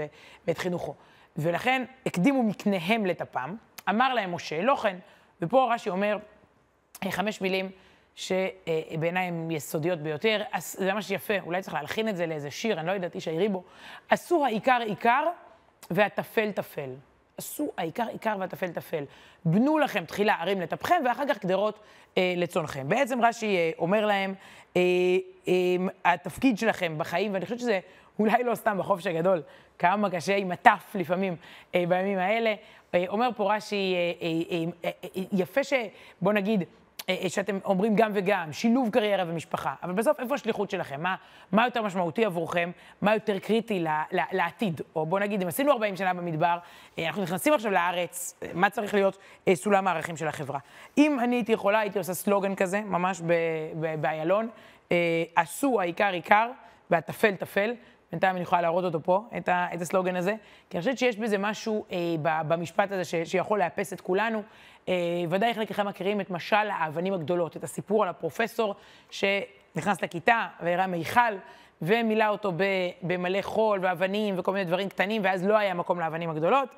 ואת 0.47 0.59
חינוכו. 0.59 0.94
ולכן 1.36 1.84
הקדימו 2.06 2.42
מקניהם 2.42 3.06
לטפם, 3.06 3.56
אמר 3.88 4.14
להם 4.14 4.34
משה, 4.34 4.62
לא 4.62 4.76
כן. 4.76 4.96
ופה 5.40 5.68
רש"י 5.74 5.90
אומר 5.90 6.18
אה, 7.04 7.10
חמש 7.10 7.40
מילים 7.40 7.70
שבעיניי 8.14 9.26
הן 9.26 9.50
יסודיות 9.50 9.98
ביותר. 9.98 10.42
זה 10.58 10.92
ממש 10.92 11.10
יפה, 11.10 11.34
אולי 11.40 11.62
צריך 11.62 11.74
להלחין 11.74 12.08
את 12.08 12.16
זה 12.16 12.26
לאיזה 12.26 12.50
שיר, 12.50 12.80
אני 12.80 12.86
לא 12.86 12.92
יודעת, 12.92 13.14
איש 13.14 13.28
העירי 13.28 13.48
בו. 13.48 13.64
עשו 14.08 14.44
העיקר 14.44 14.78
עיקר 14.86 15.24
והטפל 15.90 16.52
טפל. 16.52 16.90
עשו 17.38 17.72
העיקר 17.76 18.06
עיקר 18.08 18.36
והטפל 18.40 18.72
טפל. 18.72 19.04
בנו 19.44 19.78
לכם 19.78 20.04
תחילה 20.04 20.34
ערים 20.40 20.60
לטפכם 20.60 21.02
ואחר 21.04 21.22
כך 21.28 21.44
גדרות 21.44 21.80
אה, 22.18 22.34
לצונכם. 22.36 22.88
בעצם 22.88 23.24
רש"י 23.24 23.56
אה, 23.56 23.70
אומר 23.78 24.06
להם, 24.06 24.34
אה, 24.76 24.82
אה, 25.48 26.12
התפקיד 26.12 26.58
שלכם 26.58 26.98
בחיים, 26.98 27.34
ואני 27.34 27.44
חושבת 27.44 27.60
שזה 27.60 27.80
אולי 28.18 28.44
לא 28.44 28.54
סתם 28.54 28.78
בחופש 28.78 29.06
הגדול, 29.06 29.42
כמה 29.78 30.11
קשה 30.11 30.37
עם 30.37 30.52
הטף 30.52 30.90
לפעמים 30.94 31.37
אה, 31.75 31.85
בימים 31.88 32.18
האלה. 32.18 32.54
אה, 32.94 33.04
אומר 33.09 33.28
פה 33.37 33.54
רש"י, 33.54 33.94
אה, 33.94 34.12
אה, 34.23 34.64
אה, 34.85 34.90
אה, 35.16 35.23
יפה. 35.33 35.61
בוא 36.21 36.33
נגיד, 36.33 36.64
שאתם 37.28 37.59
אומרים 37.64 37.97
גם 37.97 38.11
וגם, 38.14 38.52
שילוב 38.52 38.90
קריירה 38.90 39.25
ומשפחה, 39.26 39.75
אבל 39.83 39.92
בסוף 39.92 40.21
איפה 40.21 40.35
השליחות 40.35 40.71
שלכם? 40.71 41.02
מה, 41.02 41.14
מה 41.52 41.64
יותר 41.64 41.83
משמעותי 41.83 42.25
עבורכם? 42.25 42.71
מה 43.02 43.14
יותר 43.14 43.38
קריטי 43.38 43.80
ל, 43.80 43.88
ל, 44.12 44.18
לעתיד? 44.33 44.80
או 44.97 45.06
בוא 45.06 45.21
נגיד, 45.21 45.42
אם 45.42 45.49
עשינו 45.49 45.73
40 45.73 45.97
שנה 45.97 46.14
במדבר, 46.14 46.59
אנחנו 46.99 47.23
נכנסים 47.23 47.54
עכשיו 47.54 47.73
לארץ, 47.73 48.40
מה 48.54 48.71
צריך 48.71 48.94
להיות 48.94 49.18
סולם 49.54 49.88
הערכים 49.88 50.16
של 50.16 50.28
החברה? 50.28 50.59
אם 50.99 51.21
אני 51.21 51.37
הייתי 51.37 51.52
יכולה, 51.52 51.78
הייתי 51.78 51.99
עושה 51.99 52.14
סלוגן 52.14 52.54
כזה, 52.54 52.80
ממש 52.80 53.23
באיילון, 54.00 54.49
עשו 55.37 55.80
העיקר 55.80 56.12
עיקר 56.12 56.50
והטפל 56.90 57.35
טפל, 57.35 57.75
בינתיים 58.14 58.37
אני 58.37 58.42
יכולה 58.42 58.62
להראות 58.62 58.85
אותו 58.85 59.02
פה, 59.02 59.25
את, 59.37 59.49
ה, 59.49 59.66
את 59.75 59.80
הסלוגן 59.80 60.16
הזה, 60.16 60.35
כי 60.71 60.76
אני 60.76 60.80
חושבת 60.80 60.99
שיש 60.99 61.16
בזה 61.16 61.38
משהו 61.38 61.85
אה, 61.92 61.99
במשפט 62.49 62.92
הזה 62.92 63.04
ש, 63.04 63.14
שיכול 63.25 63.59
לאפס 63.59 63.92
את 63.92 64.00
כולנו. 64.00 64.42
אה, 64.88 64.94
ודאי 65.28 65.54
חלקכם 65.54 65.87
מכירים 65.87 66.21
את 66.21 66.30
משל 66.30 66.71
האבנים 66.71 67.14
הגדולות, 67.14 67.56
את 67.56 67.64
הסיפור 67.64 68.02
על 68.02 68.09
הפרופסור 68.09 68.75
שנכנס 69.11 70.02
לכיתה 70.02 70.47
והראה 70.61 70.87
מיכל. 70.87 71.21
ומילא 71.83 72.28
אותו 72.28 72.52
במלא 73.02 73.42
חול 73.42 73.78
ואבנים 73.83 74.35
וכל 74.38 74.52
מיני 74.52 74.64
דברים 74.64 74.88
קטנים, 74.88 75.23
ואז 75.25 75.47
לא 75.47 75.56
היה 75.56 75.75
מקום 75.75 76.00
לאבנים 76.00 76.30
הגדולות. 76.30 76.75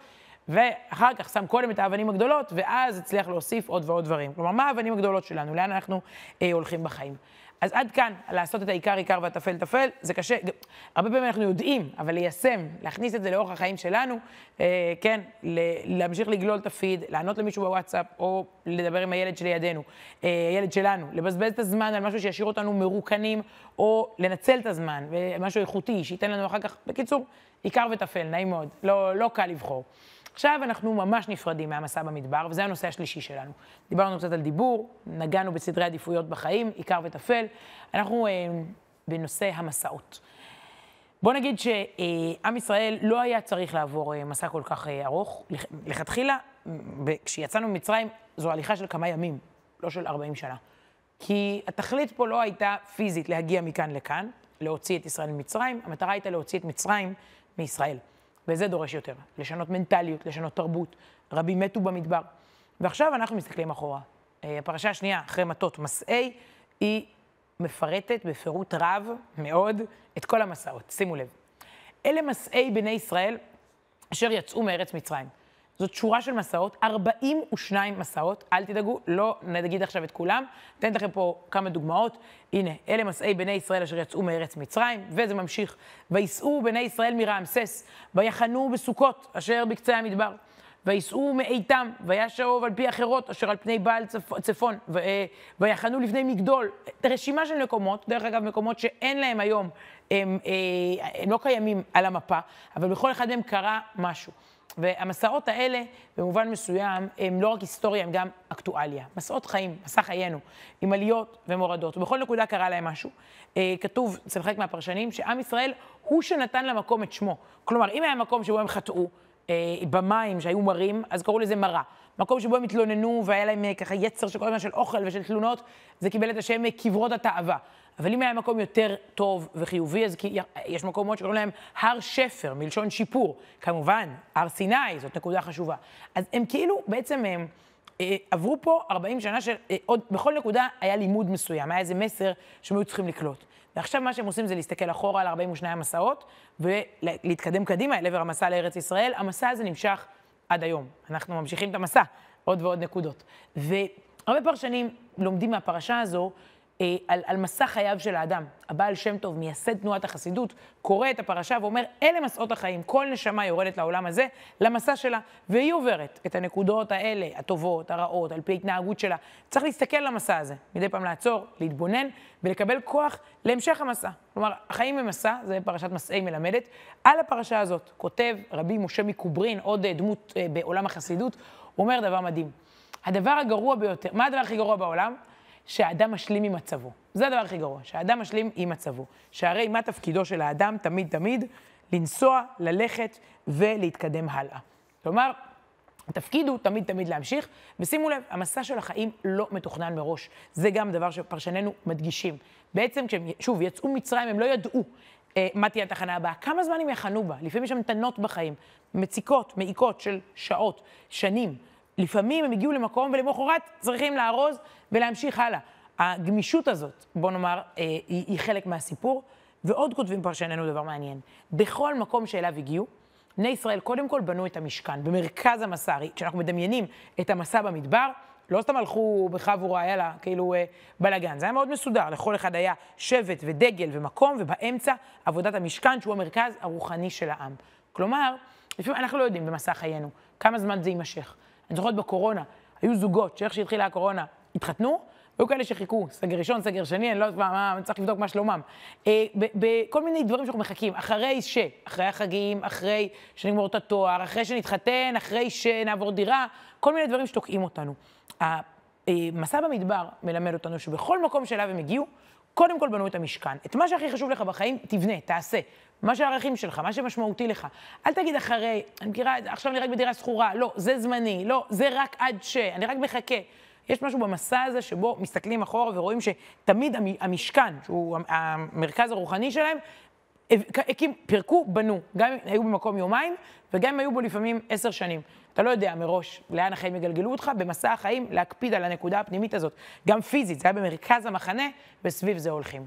ואחר 0.48 1.14
כך 1.18 1.28
שם 1.28 1.46
קודם 1.46 1.70
את 1.70 1.78
האבנים 1.78 2.08
הגדולות, 2.08 2.52
ואז 2.56 2.98
הצליח 2.98 3.28
להוסיף 3.28 3.68
עוד 3.68 3.90
ועוד 3.90 4.04
דברים. 4.04 4.34
כלומר, 4.34 4.50
מה 4.50 4.68
האבנים 4.68 4.92
הגדולות 4.92 5.24
שלנו? 5.24 5.54
לאן 5.54 5.72
אנחנו 5.72 6.00
אה, 6.42 6.52
הולכים 6.52 6.84
בחיים? 6.84 7.14
אז 7.60 7.72
עד 7.72 7.90
כאן, 7.90 8.12
לעשות 8.32 8.62
את 8.62 8.68
העיקר 8.68 8.96
עיקר 8.96 9.18
והטפל 9.22 9.56
טפל, 9.56 9.88
זה 10.00 10.14
קשה. 10.14 10.36
הרבה 10.96 11.08
פעמים 11.08 11.24
אנחנו 11.24 11.42
יודעים, 11.42 11.90
אבל 11.98 12.14
ליישם, 12.14 12.66
להכניס 12.82 13.14
את 13.14 13.22
זה 13.22 13.30
לאורך 13.30 13.50
החיים 13.50 13.76
שלנו, 13.76 14.18
אה, 14.60 14.92
כן, 15.00 15.20
להמשיך 15.84 16.28
לגלול 16.28 16.58
את 16.58 16.66
הפיד, 16.66 17.04
לענות 17.08 17.38
למישהו 17.38 17.62
בוואטסאפ, 17.62 18.06
או 18.18 18.44
לדבר 18.66 19.02
עם 19.02 19.12
הילד 19.12 19.36
שלידינו, 19.36 19.82
אה, 20.24 20.48
הילד 20.50 20.72
שלנו, 20.72 21.06
לבזבז 21.12 21.52
את 21.52 21.58
הזמן 21.58 21.94
על 21.94 22.02
משהו 22.02 22.20
שישאיר 22.20 22.46
אותנו 22.46 22.72
מרוקנים, 22.72 23.42
או 23.78 24.14
לנצל 24.18 24.58
את 24.58 24.66
הזמן, 24.66 25.04
משהו 25.40 25.60
איכותי, 25.60 26.04
שייתן 26.04 26.30
לנו 26.30 26.46
אחר 26.46 26.58
כך, 26.58 26.76
בקיצור, 26.86 27.26
עיקר 27.62 27.86
וטפל, 27.92 28.22
נעים 28.22 28.50
מאוד, 28.50 28.68
לא, 28.82 29.16
לא 29.16 29.30
קל 29.34 29.46
לבחור. 29.46 29.84
עכשיו 30.36 30.60
אנחנו 30.62 30.94
ממש 30.94 31.28
נפרדים 31.28 31.70
מהמסע 31.70 32.02
במדבר, 32.02 32.46
וזה 32.50 32.64
הנושא 32.64 32.88
השלישי 32.88 33.20
שלנו. 33.20 33.52
דיברנו 33.88 34.18
קצת 34.18 34.32
על 34.32 34.40
דיבור, 34.40 34.90
נגענו 35.06 35.52
בסדרי 35.52 35.84
עדיפויות 35.84 36.28
בחיים, 36.28 36.70
עיקר 36.74 37.00
וטפל. 37.04 37.46
אנחנו 37.94 38.26
אה, 38.26 38.32
בנושא 39.08 39.50
המסעות. 39.54 40.20
בוא 41.22 41.32
נגיד 41.32 41.58
שעם 41.58 42.56
ישראל 42.56 42.98
לא 43.02 43.20
היה 43.20 43.40
צריך 43.40 43.74
לעבור 43.74 44.14
אה, 44.14 44.24
מסע 44.24 44.48
כל 44.48 44.62
כך 44.64 44.88
אה, 44.88 45.06
ארוך. 45.06 45.44
לכתחילה, 45.86 46.36
כשיצאנו 47.24 47.68
ממצרים, 47.68 48.08
זו 48.36 48.50
הליכה 48.50 48.76
של 48.76 48.86
כמה 48.86 49.08
ימים, 49.08 49.38
לא 49.82 49.90
של 49.90 50.06
40 50.06 50.34
שנה. 50.34 50.56
כי 51.18 51.62
התכלית 51.68 52.12
פה 52.12 52.28
לא 52.28 52.40
הייתה 52.40 52.76
פיזית 52.96 53.28
להגיע 53.28 53.60
מכאן 53.60 53.90
לכאן, 53.90 54.28
להוציא 54.60 54.98
את 54.98 55.06
ישראל 55.06 55.30
ממצרים, 55.30 55.80
המטרה 55.84 56.12
הייתה 56.12 56.30
להוציא 56.30 56.58
את 56.58 56.64
מצרים 56.64 57.14
מישראל. 57.58 57.96
וזה 58.48 58.68
דורש 58.68 58.94
יותר. 58.94 59.14
לשנות 59.38 59.70
מנטליות, 59.70 60.26
לשנות 60.26 60.56
תרבות. 60.56 60.96
רבים 61.32 61.60
מתו 61.60 61.80
במדבר. 61.80 62.20
ועכשיו 62.80 63.14
אנחנו 63.14 63.36
מסתכלים 63.36 63.70
אחורה. 63.70 64.00
אה, 64.44 64.58
הפרשה 64.58 64.90
השנייה, 64.90 65.20
אחרי 65.26 65.44
מטות 65.44 65.78
מסעי, 65.78 66.32
היא 66.80 67.06
מפרטת 67.60 68.26
בפירוט 68.26 68.74
רב 68.74 69.06
מאוד 69.38 69.80
את 70.18 70.24
כל 70.24 70.42
המסעות. 70.42 70.90
שימו 70.90 71.16
לב. 71.16 71.28
אלה 72.06 72.22
מסעי 72.22 72.70
בני 72.70 72.90
ישראל 72.90 73.38
אשר 74.12 74.32
יצאו 74.32 74.62
מארץ 74.62 74.94
מצרים. 74.94 75.28
זאת 75.78 75.94
שורה 75.94 76.22
של 76.22 76.32
מסעות, 76.32 76.76
42 76.84 77.98
מסעות, 77.98 78.44
אל 78.52 78.64
תדאגו, 78.64 79.00
לא 79.06 79.36
נגיד 79.42 79.82
עכשיו 79.82 80.04
את 80.04 80.10
כולם. 80.10 80.44
אתן 80.78 80.94
לכם 80.94 81.10
פה 81.10 81.40
כמה 81.50 81.70
דוגמאות. 81.70 82.18
הנה, 82.52 82.70
אלה 82.88 83.04
מסעי 83.04 83.34
בני 83.34 83.52
ישראל 83.52 83.82
אשר 83.82 83.98
יצאו 83.98 84.22
מארץ 84.22 84.56
מצרים, 84.56 85.04
וזה 85.10 85.34
ממשיך. 85.34 85.76
וייסעו 86.10 86.62
בני 86.64 86.80
ישראל 86.80 87.14
מרעמסס, 87.14 87.86
ויחנו 88.14 88.70
בסוכות 88.72 89.26
אשר 89.32 89.64
בקצה 89.64 89.96
המדבר. 89.96 90.32
וייסעו 90.86 91.34
מאיתם, 91.34 91.90
וישאוב 92.00 92.64
על 92.64 92.74
פי 92.74 92.88
אחרות 92.88 93.30
אשר 93.30 93.50
על 93.50 93.56
פני 93.56 93.78
בעל 93.78 94.06
צפ... 94.06 94.40
צפון, 94.40 94.78
ו... 94.88 94.98
ויחנו 95.60 96.00
לפני 96.00 96.22
מגדול. 96.22 96.70
רשימה 97.04 97.46
של 97.46 97.62
מקומות, 97.62 98.04
דרך 98.08 98.22
אגב, 98.22 98.42
מקומות 98.42 98.78
שאין 98.78 99.20
להם 99.20 99.40
היום, 99.40 99.68
הם, 100.10 100.38
אה, 100.46 101.22
הם 101.22 101.30
לא 101.30 101.38
קיימים 101.42 101.82
על 101.94 102.06
המפה, 102.06 102.38
אבל 102.76 102.88
בכל 102.88 103.10
אחד 103.12 103.28
מהם 103.28 103.42
קרה 103.42 103.80
משהו. 103.96 104.32
והמסעות 104.78 105.48
האלה, 105.48 105.82
במובן 106.16 106.48
מסוים, 106.48 107.08
הם 107.18 107.40
לא 107.40 107.48
רק 107.48 107.60
היסטוריה, 107.60 108.04
הם 108.04 108.12
גם 108.12 108.28
אקטואליה. 108.48 109.04
מסעות 109.16 109.46
חיים, 109.46 109.76
מסע 109.84 110.02
חיינו, 110.02 110.38
עם 110.80 110.92
עליות 110.92 111.38
ומורדות. 111.48 111.96
ובכל 111.96 112.18
נקודה 112.18 112.46
קרה 112.46 112.70
להם 112.70 112.84
משהו. 112.84 113.10
אה, 113.56 113.74
כתוב 113.80 114.18
אצל 114.26 114.42
חלק 114.42 114.58
מהפרשנים 114.58 115.12
שעם 115.12 115.40
ישראל 115.40 115.72
הוא 116.02 116.22
שנתן 116.22 116.66
למקום 116.66 117.02
את 117.02 117.12
שמו. 117.12 117.36
כלומר, 117.64 117.90
אם 117.90 118.02
היה 118.02 118.14
מקום 118.14 118.44
שבו 118.44 118.58
הם 118.58 118.68
חטאו, 118.68 119.08
במים 119.90 120.40
שהיו 120.40 120.62
מרים, 120.62 121.02
אז 121.10 121.22
קראו 121.22 121.38
לזה 121.38 121.56
מרה. 121.56 121.82
מקום 122.18 122.40
שבו 122.40 122.56
הם 122.56 122.62
התלוננו 122.62 123.22
והיה 123.24 123.44
להם 123.44 123.64
אה, 123.64 123.74
ככה 123.74 123.94
יצר 123.94 124.28
של 124.28 124.38
כל 124.38 124.44
הזמן 124.44 124.58
של 124.58 124.70
אוכל 124.72 124.98
ושל 125.06 125.22
תלונות, 125.22 125.62
זה 126.00 126.10
קיבל 126.10 126.30
את 126.30 126.36
השם 126.36 126.70
קברות 126.70 127.12
התאווה. 127.12 127.56
אבל 127.98 128.12
אם 128.12 128.22
היה 128.22 128.32
מקום 128.32 128.60
יותר 128.60 128.94
טוב 129.14 129.48
וחיובי, 129.54 130.04
אז 130.04 130.16
יש 130.66 130.84
מקומות 130.84 131.18
שקוראים 131.18 131.34
להם 131.34 131.50
הר 131.80 132.00
שפר, 132.00 132.54
מלשון 132.54 132.90
שיפור. 132.90 133.36
כמובן, 133.60 134.08
הר 134.34 134.48
סיני, 134.48 135.00
זאת 135.00 135.16
נקודה 135.16 135.40
חשובה. 135.42 135.76
אז 136.14 136.24
הם 136.32 136.46
כאילו, 136.46 136.82
בעצם 136.86 137.24
הם 137.24 137.46
אה, 138.00 138.16
עברו 138.30 138.56
פה 138.60 138.80
40 138.90 139.20
שנה 139.20 139.40
של, 139.40 139.54
אה, 139.70 139.76
עוד, 139.86 140.00
בכל 140.10 140.34
נקודה 140.38 140.68
היה 140.80 140.96
לימוד 140.96 141.30
מסוים, 141.30 141.70
היה 141.70 141.80
איזה 141.80 141.94
מסר 141.94 142.32
שהם 142.62 142.76
היו 142.76 142.84
צריכים 142.84 143.08
לקלוט. 143.08 143.44
ועכשיו 143.76 144.00
מה 144.00 144.12
שהם 144.12 144.26
עושים 144.26 144.46
זה 144.46 144.54
להסתכל 144.54 144.90
אחורה 144.90 145.20
על 145.20 145.26
42 145.26 145.78
המסעות, 145.78 146.24
ולהתקדם 146.60 147.64
קדימה 147.64 147.98
אל 147.98 148.06
עבר 148.06 148.20
המסע 148.20 148.50
לארץ 148.50 148.76
ישראל. 148.76 149.12
המסע 149.16 149.48
הזה 149.48 149.64
נמשך 149.64 150.06
עד 150.48 150.62
היום. 150.62 150.86
אנחנו 151.10 151.40
ממשיכים 151.40 151.70
את 151.70 151.74
המסע, 151.74 152.02
עוד 152.44 152.62
ועוד 152.62 152.82
נקודות. 152.82 153.24
והרבה 153.56 154.40
פרשנים 154.44 154.94
לומדים 155.18 155.50
מהפרשה 155.50 156.00
הזו, 156.00 156.32
אה, 156.80 156.96
על, 157.08 157.20
על 157.26 157.36
מסע 157.36 157.66
חייו 157.66 158.00
של 158.00 158.16
האדם. 158.16 158.44
הבעל 158.68 158.94
שם 158.94 159.18
טוב, 159.18 159.38
מייסד 159.38 159.74
תנועת 159.74 160.04
החסידות, 160.04 160.54
קורא 160.82 161.10
את 161.10 161.18
הפרשה 161.18 161.58
ואומר, 161.60 161.82
אלה 162.02 162.20
מסעות 162.20 162.52
החיים. 162.52 162.82
כל 162.82 163.06
נשמה 163.12 163.46
יורדת 163.46 163.76
לעולם 163.76 164.06
הזה, 164.06 164.26
למסע 164.60 164.96
שלה, 164.96 165.18
והיא 165.48 165.74
עוברת 165.74 166.20
את 166.26 166.34
הנקודות 166.34 166.92
האלה, 166.92 167.28
הטובות, 167.36 167.90
הרעות, 167.90 168.32
על 168.32 168.40
פי 168.40 168.52
ההתנהגות 168.52 168.98
שלה. 168.98 169.16
צריך 169.50 169.64
להסתכל 169.64 169.96
למסע 169.96 170.38
הזה, 170.38 170.54
מדי 170.74 170.88
פעם 170.88 171.04
לעצור, 171.04 171.46
להתבונן 171.60 172.06
ולקבל 172.42 172.80
כוח 172.84 173.18
להמשך 173.44 173.80
המסע. 173.80 174.10
כלומר, 174.34 174.52
החיים 174.70 174.98
הם 174.98 175.06
מסע, 175.06 175.36
זה 175.44 175.58
פרשת 175.64 175.90
מסעי 175.92 176.20
מלמדת. 176.20 176.68
על 177.04 177.20
הפרשה 177.20 177.60
הזאת 177.60 177.90
כותב 177.96 178.36
רבי 178.52 178.78
משה 178.78 179.02
מקוברין, 179.02 179.58
עוד 179.62 179.86
דמות 179.86 180.32
אה, 180.36 180.46
בעולם 180.52 180.86
החסידות, 180.86 181.36
הוא 181.74 181.84
אומר 181.84 182.00
דבר 182.00 182.20
מדהים. 182.20 182.50
הדבר 183.04 183.30
הגרוע 183.30 183.74
ביותר, 183.74 184.08
מה 184.12 184.26
הדבר 184.26 184.38
הכי 184.38 184.56
גרוע 184.56 184.76
בעולם? 184.76 185.14
שהאדם 185.66 186.10
משלים 186.10 186.44
עם 186.44 186.52
מצבו. 186.52 186.90
זה 187.14 187.26
הדבר 187.26 187.38
הכי 187.38 187.58
גרוע, 187.58 187.80
שהאדם 187.82 188.20
משלים 188.20 188.50
עם 188.56 188.68
מצבו. 188.68 189.06
שהרי 189.30 189.68
מה 189.68 189.82
תפקידו 189.82 190.24
של 190.24 190.40
האדם 190.40 190.76
תמיד 190.82 191.08
תמיד? 191.10 191.44
לנסוע, 191.92 192.42
ללכת 192.58 193.18
ולהתקדם 193.48 194.28
הלאה. 194.28 194.58
כלומר, 195.02 195.30
התפקיד 196.08 196.48
הוא 196.48 196.58
תמיד 196.58 196.84
תמיד 196.84 197.08
להמשיך, 197.08 197.48
ושימו 197.80 198.10
לב, 198.10 198.22
המסע 198.30 198.64
של 198.64 198.78
החיים 198.78 199.10
לא 199.24 199.46
מתוכנן 199.50 199.94
מראש. 199.94 200.30
זה 200.52 200.70
גם 200.70 200.92
דבר 200.92 201.10
שפרשנינו 201.10 201.72
מדגישים. 201.86 202.36
בעצם 202.74 203.06
כשהם, 203.06 203.26
שוב, 203.40 203.62
יצאו 203.62 203.88
מצרים, 203.88 204.28
הם 204.28 204.40
לא 204.40 204.44
ידעו 204.44 204.84
אה, 205.36 205.48
מה 205.54 205.68
תהיה 205.68 205.84
התחנה 205.84 206.16
הבאה. 206.16 206.34
כמה 206.34 206.64
זמן 206.64 206.76
הם 206.80 206.88
יחנו 206.88 207.24
בה? 207.24 207.36
לפעמים 207.42 207.64
יש 207.64 207.72
המתנות 207.72 208.18
בחיים, 208.18 208.54
מציקות, 208.94 209.58
מעיקות 209.58 210.00
של 210.00 210.20
שעות, 210.34 210.82
שנים. 211.08 211.54
לפעמים 211.98 212.44
הם 212.44 212.52
הגיעו 212.52 212.72
למקום 212.72 213.12
ולמחרת 213.12 213.62
צריכים 213.80 214.16
לארוז 214.16 214.58
ולהמשיך 214.92 215.38
הלאה. 215.38 215.58
הגמישות 215.98 216.68
הזאת, 216.68 217.04
בוא 217.14 217.30
נאמר, 217.30 217.60
אה, 217.78 217.84
היא, 217.84 218.24
היא 218.26 218.38
חלק 218.38 218.66
מהסיפור. 218.66 219.22
ועוד 219.66 219.94
כותבים 219.94 220.22
פרשנינו 220.22 220.70
דבר 220.70 220.82
מעניין. 220.82 221.20
בכל 221.52 221.94
מקום 221.94 222.26
שאליו 222.26 222.54
הגיעו, 222.58 222.86
בני 223.38 223.48
ישראל 223.48 223.80
קודם 223.80 224.08
כל 224.08 224.20
בנו 224.20 224.46
את 224.46 224.56
המשכן, 224.56 225.04
במרכז 225.04 225.62
המסע. 225.62 225.98
כשאנחנו 226.16 226.38
מדמיינים 226.38 226.86
את 227.20 227.30
המסע 227.30 227.62
במדבר, 227.62 228.08
לא 228.50 228.62
סתם 228.62 228.76
הלכו 228.76 229.28
בחבורה, 229.32 229.86
יאללה, 229.86 230.12
כאילו 230.22 230.54
אה, 230.54 230.64
בלאגן. 231.00 231.38
זה 231.38 231.46
היה 231.46 231.52
מאוד 231.52 231.68
מסודר, 231.68 232.10
לכל 232.10 232.34
אחד 232.34 232.54
היה 232.54 232.74
שבט 232.96 233.38
ודגל 233.40 233.88
ומקום, 233.92 234.36
ובאמצע 234.40 234.94
עבודת 235.24 235.54
המשכן, 235.54 236.00
שהוא 236.00 236.12
המרכז 236.12 236.52
הרוחני 236.60 237.10
של 237.10 237.28
העם. 237.28 237.54
כלומר, 237.92 238.34
לפעמים 238.78 239.00
אנחנו 239.00 239.18
לא 239.18 239.24
יודעים 239.24 239.46
במסע 239.46 239.74
חיינו 239.74 240.10
כמה 240.40 240.58
זמן 240.58 240.82
זה 240.82 240.90
יימשך. 240.90 241.36
אני 241.70 241.76
זוכרת 241.76 241.94
בקורונה, 241.94 242.42
היו 242.82 242.96
זוגות 242.96 243.38
שאיך 243.38 243.54
שהתחילה 243.54 243.86
הקורונה, 243.86 244.24
התחתנו, 244.54 245.00
והיו 245.38 245.48
כאלה 245.48 245.64
שחיכו, 245.64 246.06
סגר 246.10 246.38
ראשון, 246.38 246.62
סגר 246.62 246.84
שני, 246.84 247.12
אני 247.12 247.20
לא 247.20 247.24
יודעת 247.24 247.38
מה, 247.38 247.72
אני 247.76 247.82
צריך 247.82 247.98
לבדוק 247.98 248.18
מה 248.18 248.28
שלומם. 248.28 248.60
אה, 249.06 249.24
בכל 249.34 250.04
מיני 250.04 250.22
דברים 250.22 250.44
שאנחנו 250.44 250.60
מחכים, 250.60 250.94
אחרי 250.94 251.42
ש, 251.42 251.58
אחרי 251.84 252.04
החגים, 252.04 252.64
אחרי 252.64 253.08
שנגמור 253.34 253.66
את 253.66 253.74
התואר, 253.74 254.24
אחרי 254.24 254.44
שנתחתן, 254.44 255.14
אחרי 255.16 255.50
שנעבור 255.50 256.12
דירה, 256.12 256.46
כל 256.80 256.94
מיני 256.94 257.06
דברים 257.06 257.26
שתוקעים 257.26 257.62
אותנו. 257.62 257.94
המסע 258.40 259.58
אה, 259.58 259.68
במדבר 259.68 260.08
מלמד 260.22 260.54
אותנו 260.54 260.78
שבכל 260.78 261.22
מקום 261.22 261.46
שאליו 261.46 261.70
הם 261.70 261.78
הגיעו, 261.78 262.06
קודם 262.56 262.80
כל 262.80 262.88
בנו 262.88 263.06
את 263.06 263.14
המשכן. 263.14 263.56
את 263.66 263.76
מה 263.76 263.88
שהכי 263.88 264.10
חשוב 264.10 264.30
לך 264.30 264.40
בחיים, 264.40 264.78
תבנה, 264.88 265.20
תעשה. 265.20 265.60
מה 266.02 266.16
שהערכים 266.16 266.56
שלך, 266.56 266.78
מה 266.78 266.92
שמשמעותי 266.92 267.46
לך. 267.46 267.66
אל 268.06 268.12
תגיד 268.12 268.36
אחרי, 268.36 268.82
אני 269.02 269.10
מכירה, 269.10 269.36
עכשיו 269.46 269.72
אני 269.72 269.80
רק 269.80 269.90
בדירה 269.90 270.14
שכורה, 270.14 270.54
לא, 270.54 270.72
זה 270.76 270.98
זמני, 270.98 271.44
לא, 271.44 271.64
זה 271.70 271.88
רק 271.92 272.16
עד 272.18 272.42
ש, 272.42 272.56
אני 272.56 272.86
רק 272.86 272.96
מחכה. 272.96 273.34
יש 273.88 274.02
משהו 274.02 274.18
במסע 274.18 274.62
הזה 274.62 274.82
שבו 274.82 275.16
מסתכלים 275.20 275.62
אחורה 275.62 275.98
ורואים 275.98 276.18
שתמיד 276.20 276.96
המשכן, 277.20 277.74
שהוא 277.84 278.18
המרכז 278.28 279.10
הרוחני 279.10 279.50
שלהם, 279.50 279.78
הקים, 280.88 281.14
פירקו, 281.26 281.64
בנו. 281.68 282.00
גם 282.16 282.32
אם 282.32 282.38
היו 282.44 282.62
במקום 282.62 282.98
יומיים, 282.98 283.36
וגם 283.74 283.94
אם 283.94 284.00
היו 284.00 284.12
בו 284.12 284.20
לפעמים 284.20 284.60
עשר 284.68 284.90
שנים. 284.90 285.20
אתה 285.56 285.64
לא 285.64 285.70
יודע 285.70 285.94
מראש 285.94 286.42
לאן 286.50 286.72
החיים 286.72 286.96
יגלגלו 286.96 287.30
אותך, 287.30 287.50
במסע 287.58 287.92
החיים 287.92 288.26
להקפיד 288.30 288.74
על 288.74 288.84
הנקודה 288.84 289.20
הפנימית 289.20 289.54
הזאת. 289.54 289.72
גם 290.08 290.20
פיזית, 290.20 290.60
זה 290.60 290.68
היה 290.68 290.72
במרכז 290.72 291.26
המחנה, 291.26 291.68
וסביב 292.04 292.38
זה 292.38 292.50
הולכים. 292.50 292.86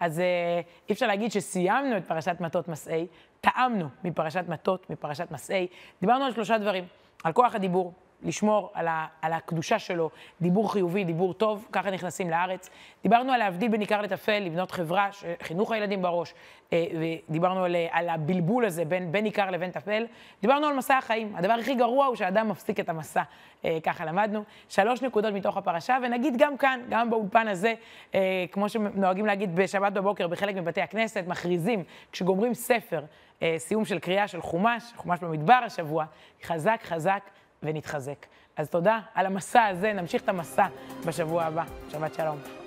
אז 0.00 0.20
אה, 0.20 0.60
אי 0.88 0.92
אפשר 0.92 1.06
להגיד 1.06 1.32
שסיימנו 1.32 1.96
את 1.96 2.04
פרשת 2.04 2.36
מטות 2.40 2.68
מסעי, 2.68 3.06
טעמנו 3.40 3.88
מפרשת 4.04 4.44
מטות, 4.48 4.90
מפרשת 4.90 5.30
מסעי. 5.30 5.66
דיברנו 6.00 6.24
על 6.24 6.32
שלושה 6.32 6.58
דברים, 6.58 6.84
על 7.24 7.32
כוח 7.32 7.54
הדיבור, 7.54 7.92
לשמור 8.22 8.70
על, 8.74 8.88
ה, 8.88 9.06
על 9.22 9.32
הקדושה 9.32 9.78
שלו, 9.78 10.10
דיבור 10.40 10.72
חיובי, 10.72 11.04
דיבור 11.04 11.34
טוב, 11.34 11.68
ככה 11.72 11.90
נכנסים 11.90 12.30
לארץ. 12.30 12.70
דיברנו 13.02 13.32
על 13.32 13.38
להבדיל 13.38 13.70
בין 13.70 13.80
עיקר 13.80 14.02
לטפל, 14.02 14.38
לבנות 14.38 14.70
חברה, 14.70 15.08
חינוך 15.42 15.72
הילדים 15.72 16.02
בראש, 16.02 16.34
אה, 16.72 16.86
ודיברנו 17.28 17.64
על, 17.64 17.76
על 17.90 18.08
הבלבול 18.08 18.64
הזה 18.64 18.84
בין, 18.84 19.12
בין 19.12 19.24
עיקר 19.24 19.50
לבין 19.50 19.70
טפל. 19.70 20.06
דיברנו 20.40 20.66
על 20.66 20.74
מסע 20.76 20.98
החיים. 20.98 21.32
הדבר 21.36 21.52
הכי 21.52 21.74
גרוע 21.74 22.06
הוא 22.06 22.16
שאדם 22.16 22.48
מפסיק 22.48 22.80
את 22.80 22.88
המסע, 22.88 23.22
אה, 23.64 23.78
ככה 23.82 24.04
למדנו. 24.04 24.42
שלוש 24.68 25.02
נקודות 25.02 25.34
מתוך 25.34 25.56
הפרשה, 25.56 25.98
ונגיד 26.02 26.34
גם 26.38 26.56
כאן, 26.56 26.80
גם 26.88 27.10
באולפן 27.10 27.48
הזה, 27.48 27.74
אה, 28.14 28.44
כמו 28.52 28.68
שנוהגים 28.68 29.26
להגיד 29.26 29.56
בשבת 29.56 29.92
בבוקר 29.92 30.28
בחלק 30.28 30.56
מבתי 30.56 30.80
הכנסת, 30.80 31.24
מכריזים, 31.26 31.84
כשגומרים 32.12 32.54
ספר, 32.54 33.04
סיום 33.58 33.84
של 33.84 33.98
קריאה 33.98 34.28
של 34.28 34.40
חומש, 34.40 34.92
חומש 34.96 35.20
במדבר 35.20 35.60
השבוע, 35.66 36.04
חזק 36.42 36.80
חזק. 36.84 37.20
ונתחזק. 37.62 38.26
אז 38.56 38.70
תודה 38.70 39.00
על 39.14 39.26
המסע 39.26 39.64
הזה, 39.66 39.92
נמשיך 39.92 40.22
את 40.22 40.28
המסע 40.28 40.66
בשבוע 41.06 41.44
הבא. 41.44 41.64
שבת 41.90 42.14
שלום. 42.14 42.59